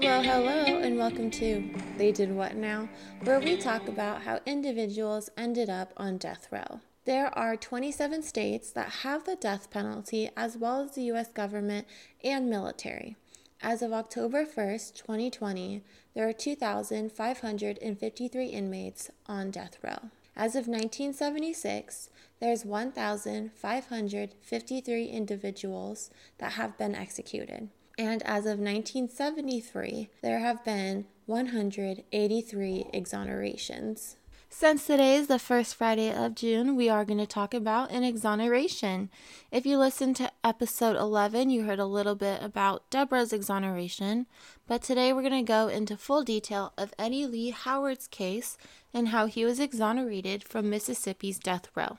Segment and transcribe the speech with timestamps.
[0.00, 2.88] Hello, hello, and welcome to They Did What Now,
[3.24, 6.78] where we talk about how individuals ended up on death row.
[7.04, 11.32] There are 27 states that have the death penalty, as well as the U.S.
[11.32, 11.88] government
[12.22, 13.16] and military.
[13.60, 15.82] As of October 1st, 2020,
[16.14, 20.10] there are 2,553 inmates on death row.
[20.36, 30.38] As of 1976, there's 1,553 individuals that have been executed and as of 1973, there
[30.38, 34.14] have been 183 exonerations.
[34.50, 38.02] Since today is the first Friday of June, we are going to talk about an
[38.02, 39.10] exoneration.
[39.52, 44.26] If you listened to episode 11, you heard a little bit about Deborah's exoneration,
[44.66, 48.56] but today we're going to go into full detail of Eddie Lee Howard's case
[48.94, 51.98] and how he was exonerated from Mississippi's death row.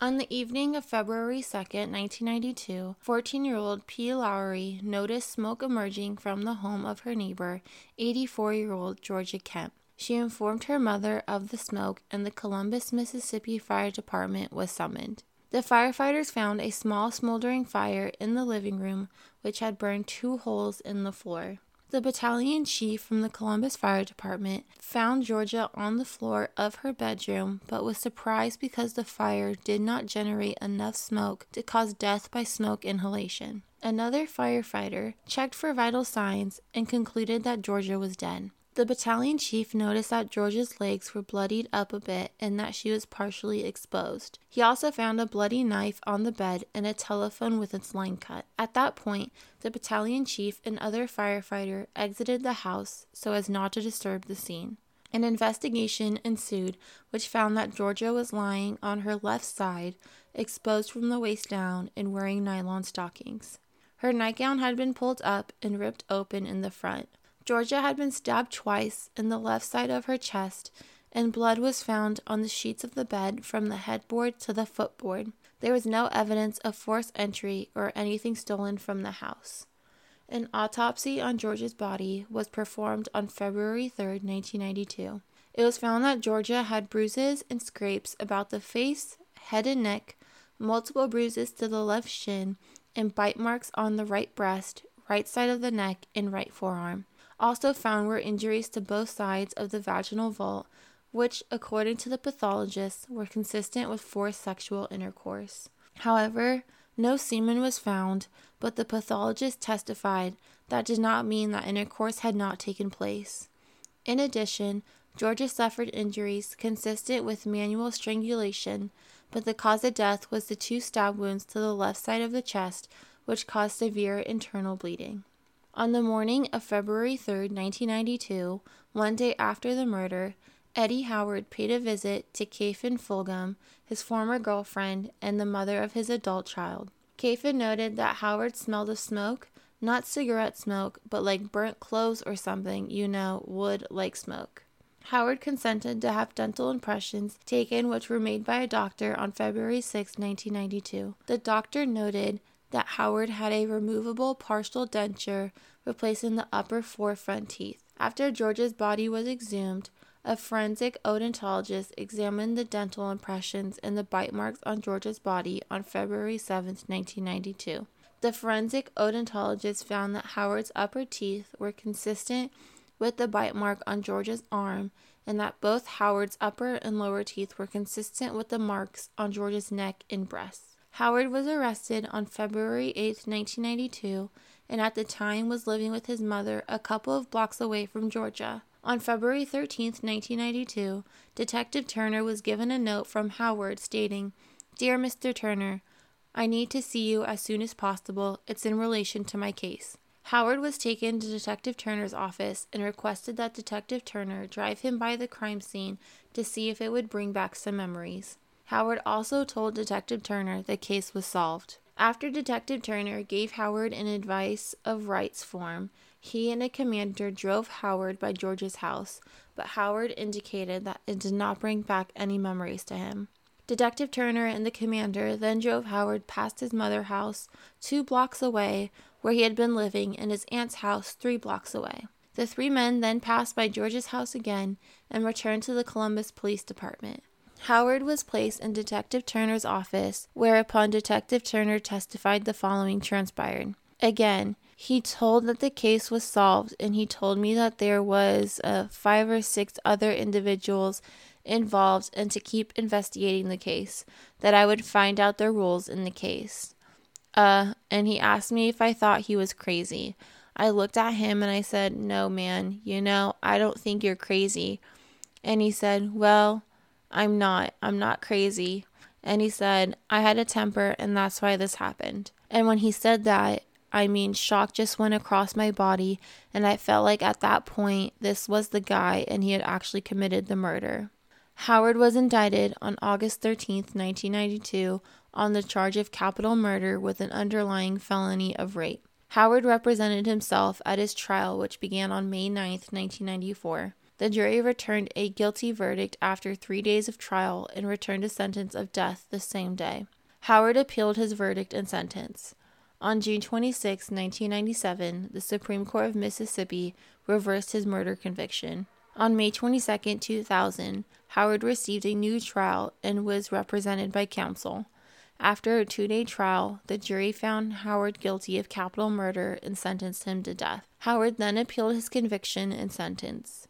[0.00, 4.12] On the evening of February 2, 1992, 14 year old P.
[4.12, 7.62] Lowry noticed smoke emerging from the home of her neighbor,
[7.96, 9.72] 84 year old Georgia Kemp.
[9.96, 15.22] She informed her mother of the smoke, and the Columbus, Mississippi Fire Department was summoned.
[15.52, 19.08] The firefighters found a small smoldering fire in the living room,
[19.42, 21.58] which had burned two holes in the floor.
[21.90, 26.92] The battalion chief from the Columbus Fire Department found Georgia on the floor of her
[26.92, 32.30] bedroom, but was surprised because the fire did not generate enough smoke to cause death
[32.30, 33.62] by smoke inhalation.
[33.82, 38.50] Another firefighter checked for vital signs and concluded that Georgia was dead.
[38.74, 42.90] The battalion chief noticed that Georgia's legs were bloodied up a bit and that she
[42.90, 44.40] was partially exposed.
[44.48, 48.16] He also found a bloody knife on the bed and a telephone with its line
[48.16, 48.46] cut.
[48.58, 53.72] At that point, the battalion chief and other firefighter exited the house so as not
[53.74, 54.78] to disturb the scene.
[55.12, 56.76] An investigation ensued,
[57.10, 59.94] which found that Georgia was lying on her left side,
[60.34, 63.60] exposed from the waist down, and wearing nylon stockings.
[63.98, 67.08] Her nightgown had been pulled up and ripped open in the front.
[67.44, 70.70] Georgia had been stabbed twice in the left side of her chest,
[71.12, 74.66] and blood was found on the sheets of the bed from the headboard to the
[74.66, 75.30] footboard.
[75.60, 79.66] There was no evidence of forced entry or anything stolen from the house.
[80.28, 85.20] An autopsy on Georgia's body was performed on February 3, 1992.
[85.52, 90.16] It was found that Georgia had bruises and scrapes about the face, head, and neck,
[90.58, 92.56] multiple bruises to the left shin,
[92.96, 97.04] and bite marks on the right breast, right side of the neck, and right forearm.
[97.44, 100.66] Also found were injuries to both sides of the vaginal vault,
[101.12, 105.68] which, according to the pathologist, were consistent with forced sexual intercourse.
[105.96, 106.64] However,
[106.96, 108.28] no semen was found,
[108.60, 110.36] but the pathologist testified
[110.70, 113.50] that did not mean that intercourse had not taken place.
[114.06, 114.82] In addition,
[115.14, 118.90] Georgia suffered injuries consistent with manual strangulation,
[119.30, 122.32] but the cause of death was the two stab wounds to the left side of
[122.32, 122.90] the chest,
[123.26, 125.24] which caused severe internal bleeding.
[125.76, 128.60] On the morning of February 3, 1992,
[128.92, 130.36] one day after the murder,
[130.76, 135.94] Eddie Howard paid a visit to Kafin Fulghum, his former girlfriend and the mother of
[135.94, 136.92] his adult child.
[137.18, 139.48] Kafin noted that Howard smelled of smoke,
[139.80, 144.62] not cigarette smoke, but like burnt clothes or something, you know, wood like smoke.
[145.06, 149.80] Howard consented to have dental impressions taken, which were made by a doctor on February
[149.80, 151.16] 6, 1992.
[151.26, 155.52] The doctor noted that Howard had a removable partial denture
[155.84, 157.82] replacing the upper four front teeth.
[157.98, 159.90] After Georgia's body was exhumed,
[160.24, 165.82] a forensic odontologist examined the dental impressions and the bite marks on Georgia's body on
[165.82, 167.86] February 7, 1992.
[168.22, 172.50] The forensic odontologist found that Howard's upper teeth were consistent
[172.98, 174.92] with the bite mark on Georgia's arm
[175.26, 179.70] and that both Howard's upper and lower teeth were consistent with the marks on Georgia's
[179.70, 180.73] neck and breast.
[180.98, 184.30] Howard was arrested on February 8, 1992,
[184.68, 188.10] and at the time was living with his mother a couple of blocks away from
[188.10, 188.62] Georgia.
[188.84, 191.02] On February 13, 1992,
[191.34, 194.34] Detective Turner was given a note from Howard stating,
[194.78, 195.34] Dear Mr.
[195.34, 195.82] Turner,
[196.32, 198.38] I need to see you as soon as possible.
[198.46, 199.98] It's in relation to my case.
[200.28, 205.16] Howard was taken to Detective Turner's office and requested that Detective Turner drive him by
[205.16, 205.98] the crime scene
[206.34, 208.38] to see if it would bring back some memories.
[208.68, 211.78] Howard also told Detective Turner the case was solved.
[211.96, 217.68] After Detective Turner gave Howard an advice of rights form, he and a commander drove
[217.68, 219.20] Howard by Georgia's house,
[219.54, 223.28] but Howard indicated that it did not bring back any memories to him.
[223.66, 227.48] Detective Turner and the commander then drove Howard past his mother's house
[227.80, 228.90] two blocks away,
[229.20, 232.06] where he had been living, and his aunt's house three blocks away.
[232.34, 234.78] The three men then passed by Georgia's house again
[235.10, 237.22] and returned to the Columbus Police Department.
[237.60, 243.74] Howard was placed in Detective Turner's office, whereupon Detective Turner testified the following transpired.
[244.00, 248.60] Again, He told that the case was solved, and he told me that there was
[248.62, 251.00] uh, five or six other individuals
[251.44, 254.04] involved and to keep investigating the case,
[254.40, 256.74] that I would find out the rules in the case.
[257.34, 260.16] Uh, and he asked me if I thought he was crazy.
[260.56, 264.16] I looked at him and I said, No, man, you know, I don't think you're
[264.16, 264.80] crazy.
[265.42, 266.62] And he said, Well,
[267.14, 267.74] I'm not.
[267.80, 268.84] I'm not crazy.
[269.22, 272.32] And he said, I had a temper and that's why this happened.
[272.50, 273.62] And when he said that,
[273.94, 276.18] I mean, shock just went across my body,
[276.52, 280.00] and I felt like at that point this was the guy and he had actually
[280.00, 281.10] committed the murder.
[281.54, 285.00] Howard was indicted on August 13, 1992,
[285.32, 289.06] on the charge of capital murder with an underlying felony of rape.
[289.28, 293.94] Howard represented himself at his trial, which began on May 9, 1994.
[294.18, 298.74] The jury returned a guilty verdict after three days of trial and returned a sentence
[298.74, 300.06] of death the same day.
[300.40, 302.54] Howard appealed his verdict and sentence.
[303.00, 306.94] On June 26, 1997, the Supreme Court of Mississippi
[307.26, 308.86] reversed his murder conviction.
[309.16, 314.86] On May 22, 2000, Howard received a new trial and was represented by counsel.
[315.40, 320.24] After a two day trial, the jury found Howard guilty of capital murder and sentenced
[320.24, 320.86] him to death.
[321.00, 323.66] Howard then appealed his conviction and sentence.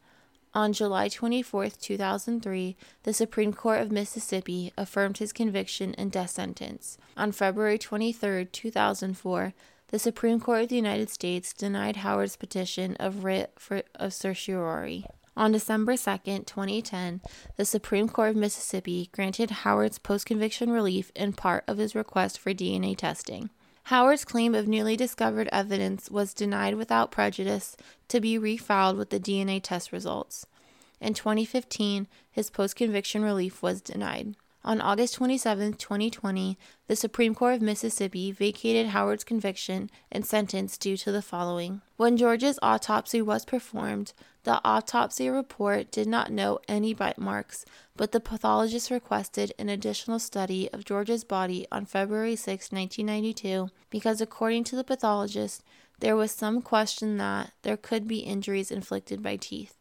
[0.56, 6.97] On July 24, 2003, the Supreme Court of Mississippi affirmed his conviction and death sentence.
[7.17, 9.53] On February 23, 2004,
[9.89, 15.05] the Supreme Court of the United States denied Howard's petition of writ for, of certiorari.
[15.37, 17.21] On December 2, 2010,
[17.57, 22.39] the Supreme Court of Mississippi granted Howard's post conviction relief in part of his request
[22.39, 23.50] for DNA testing.
[23.89, 27.77] Howard's claim of newly discovered evidence was denied without prejudice
[28.09, 30.47] to be refiled with the DNA test results.
[31.03, 34.37] In 2015, his post conviction relief was denied.
[34.66, 36.56] On August 27, 2020,
[36.88, 41.82] the Supreme Court of Mississippi vacated Howard's conviction and sentence due to the following.
[41.99, 44.14] When Georgia's autopsy was performed,
[44.44, 50.19] the autopsy report did not note any bite marks, but the pathologist requested an additional
[50.19, 55.62] study of Georgia's body on February 6, 1992, because according to the pathologist,
[55.99, 59.76] there was some question that there could be injuries inflicted by teeth.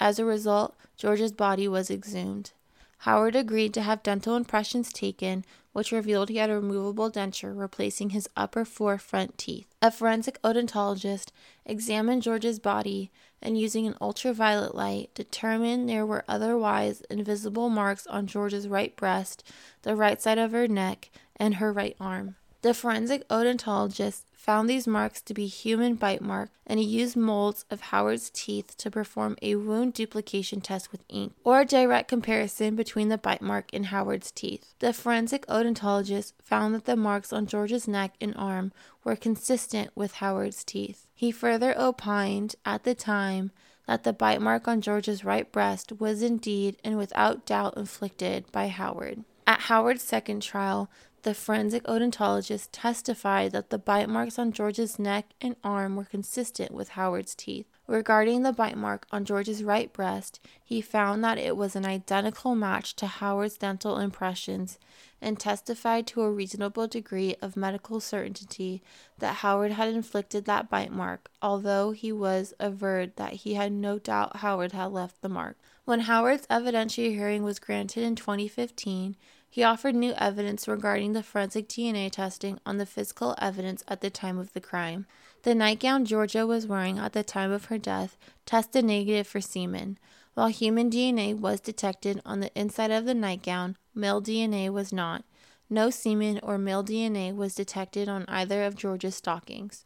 [0.00, 2.50] As a result, Georgia's body was exhumed.
[2.98, 8.10] Howard agreed to have dental impressions taken, which revealed he had a removable denture replacing
[8.10, 9.66] his upper four front teeth.
[9.82, 11.30] A forensic odontologist
[11.64, 13.10] examined Georgia's body
[13.42, 19.44] and, using an ultraviolet light, determined there were otherwise invisible marks on Georgia's right breast,
[19.82, 22.36] the right side of her neck, and her right arm.
[22.62, 27.64] The forensic odontologist found these marks to be human bite marks, and he used molds
[27.68, 32.76] of Howard's teeth to perform a wound duplication test with ink, or a direct comparison
[32.76, 34.72] between the bite mark and Howard's teeth.
[34.78, 38.72] The forensic odontologist found that the marks on Georgia's neck and arm
[39.02, 41.08] were consistent with Howard's teeth.
[41.12, 43.50] He further opined at the time
[43.88, 48.68] that the bite mark on Georgia's right breast was indeed and without doubt inflicted by
[48.68, 49.24] Howard.
[49.46, 50.90] At Howard's second trial,
[51.26, 56.70] the forensic odontologist testified that the bite marks on Georgia's neck and arm were consistent
[56.70, 57.66] with Howard's teeth.
[57.88, 62.54] Regarding the bite mark on Georgia's right breast, he found that it was an identical
[62.54, 64.78] match to Howard's dental impressions
[65.20, 68.80] and testified to a reasonable degree of medical certainty
[69.18, 73.98] that Howard had inflicted that bite mark, although he was averred that he had no
[73.98, 75.56] doubt Howard had left the mark.
[75.86, 79.16] When Howard's evidentiary hearing was granted in 2015,
[79.56, 84.10] he offered new evidence regarding the forensic DNA testing on the physical evidence at the
[84.10, 85.06] time of the crime.
[85.44, 89.96] The nightgown Georgia was wearing at the time of her death tested negative for semen.
[90.34, 95.24] While human DNA was detected on the inside of the nightgown, male DNA was not.
[95.70, 99.84] No semen or male DNA was detected on either of Georgia's stockings.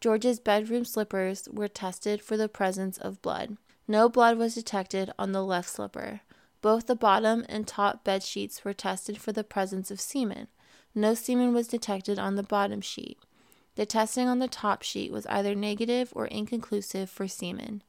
[0.00, 3.58] Georgia's bedroom slippers were tested for the presence of blood.
[3.86, 6.22] No blood was detected on the left slipper.
[6.62, 10.46] Both the bottom and top bed sheets were tested for the presence of semen.
[10.94, 13.18] No semen was detected on the bottom sheet.
[13.74, 17.82] The testing on the top sheet was either negative or inconclusive for semen.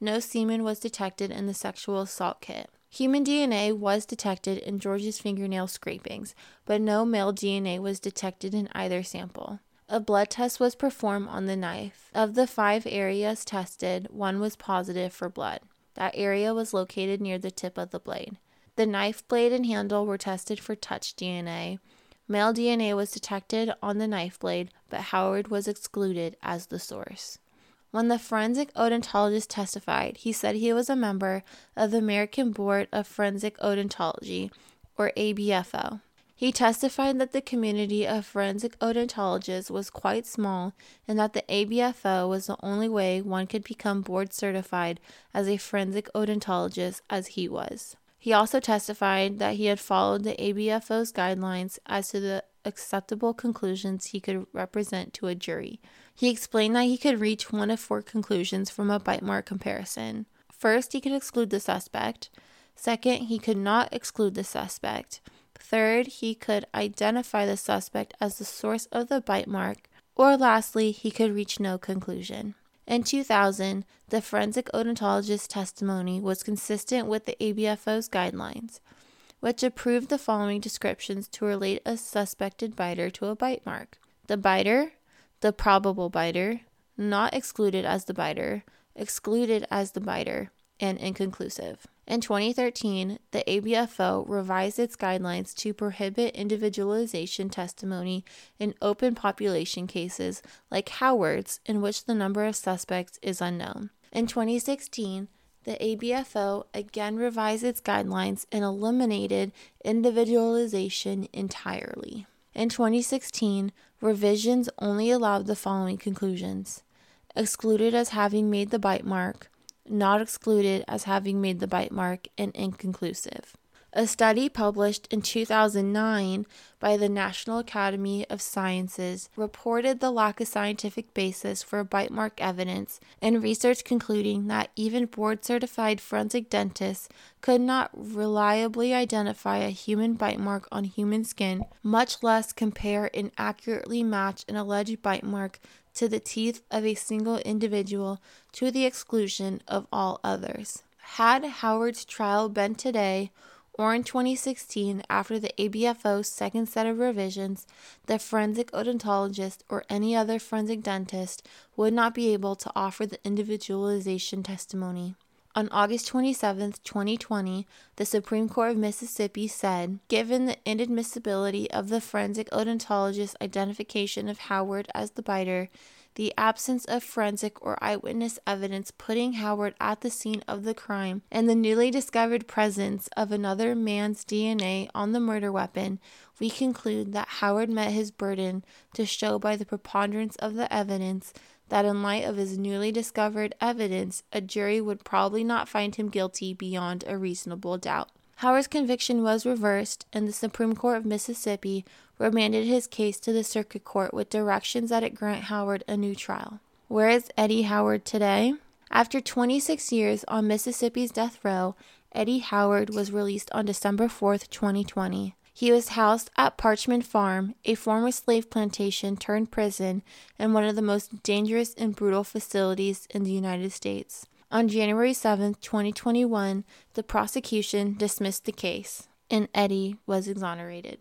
[0.00, 2.70] No semen was detected in the sexual assault kit.
[2.90, 6.34] Human DNA was detected in Georgia's fingernail scrapings,
[6.66, 9.60] but no male DNA was detected in either sample.
[9.88, 12.10] A blood test was performed on the knife.
[12.14, 15.60] Of the five areas tested, one was positive for blood.
[15.94, 18.38] That area was located near the tip of the blade.
[18.76, 21.78] The knife blade and handle were tested for touch DNA.
[22.26, 27.38] Male DNA was detected on the knife blade, but Howard was excluded as the source.
[27.90, 31.44] When the forensic odontologist testified, he said he was a member
[31.76, 34.50] of the American Board of Forensic Odontology,
[34.96, 36.00] or ABFO.
[36.42, 40.74] He testified that the community of forensic odontologists was quite small
[41.06, 44.98] and that the ABFO was the only way one could become board certified
[45.32, 47.94] as a forensic odontologist as he was.
[48.18, 54.06] He also testified that he had followed the ABFO's guidelines as to the acceptable conclusions
[54.06, 55.80] he could represent to a jury.
[56.12, 60.26] He explained that he could reach one of four conclusions from a bite mark comparison.
[60.50, 62.30] First, he could exclude the suspect.
[62.74, 65.20] Second, he could not exclude the suspect.
[65.62, 69.88] Third, he could identify the suspect as the source of the bite mark.
[70.16, 72.54] Or lastly, he could reach no conclusion.
[72.86, 78.80] In 2000, the forensic odontologist's testimony was consistent with the ABFO's guidelines,
[79.40, 84.36] which approved the following descriptions to relate a suspected biter to a bite mark the
[84.36, 84.92] biter,
[85.40, 86.60] the probable biter,
[86.96, 88.64] not excluded as the biter,
[88.94, 90.50] excluded as the biter,
[90.80, 91.86] and inconclusive.
[92.12, 98.22] In 2013, the ABFO revised its guidelines to prohibit individualization testimony
[98.58, 103.88] in open population cases like Howard's, in which the number of suspects is unknown.
[104.12, 105.28] In 2016,
[105.64, 109.50] the ABFO again revised its guidelines and eliminated
[109.82, 112.26] individualization entirely.
[112.54, 116.82] In 2016, revisions only allowed the following conclusions
[117.34, 119.50] excluded as having made the bite mark,
[119.88, 123.56] not excluded as having made the bite mark, and inconclusive.
[123.94, 126.46] A study published in 2009
[126.80, 132.40] by the National Academy of Sciences reported the lack of scientific basis for bite mark
[132.40, 137.10] evidence, and research concluding that even board certified forensic dentists
[137.42, 143.30] could not reliably identify a human bite mark on human skin, much less compare and
[143.36, 145.60] accurately match an alleged bite mark
[145.92, 148.22] to the teeth of a single individual
[148.52, 150.82] to the exclusion of all others.
[151.16, 153.30] Had Howard's trial been today,
[153.74, 157.66] or in 2016 after the ABFO's second set of revisions,
[158.06, 163.18] the forensic odontologist or any other forensic dentist would not be able to offer the
[163.24, 165.14] individualization testimony.
[165.54, 172.00] On August 27, 2020, the Supreme Court of Mississippi said, given the inadmissibility of the
[172.00, 175.68] forensic odontologist's identification of Howard as the biter,
[176.14, 181.22] the absence of forensic or eyewitness evidence putting Howard at the scene of the crime,
[181.30, 185.98] and the newly discovered presence of another man's DNA on the murder weapon,
[186.38, 188.64] we conclude that Howard met his burden
[188.94, 191.32] to show by the preponderance of the evidence
[191.68, 196.10] that in light of his newly discovered evidence, a jury would probably not find him
[196.10, 198.10] guilty beyond a reasonable doubt.
[198.36, 201.84] Howard's conviction was reversed, and the Supreme Court of Mississippi
[202.22, 206.14] remanded his case to the Circuit Court with directions that it grant Howard a new
[206.14, 206.60] trial.
[206.88, 208.54] Where is Eddie Howard today?
[208.90, 211.74] After 26 years on Mississippi's death row,
[212.14, 215.34] Eddie Howard was released on December 4, 2020.
[215.54, 220.02] He was housed at Parchman Farm, a former slave plantation turned prison,
[220.38, 224.26] and one of the most dangerous and brutal facilities in the United States.
[224.50, 226.64] On January 7, 2021,
[226.94, 230.98] the prosecution dismissed the case, and Eddie was exonerated.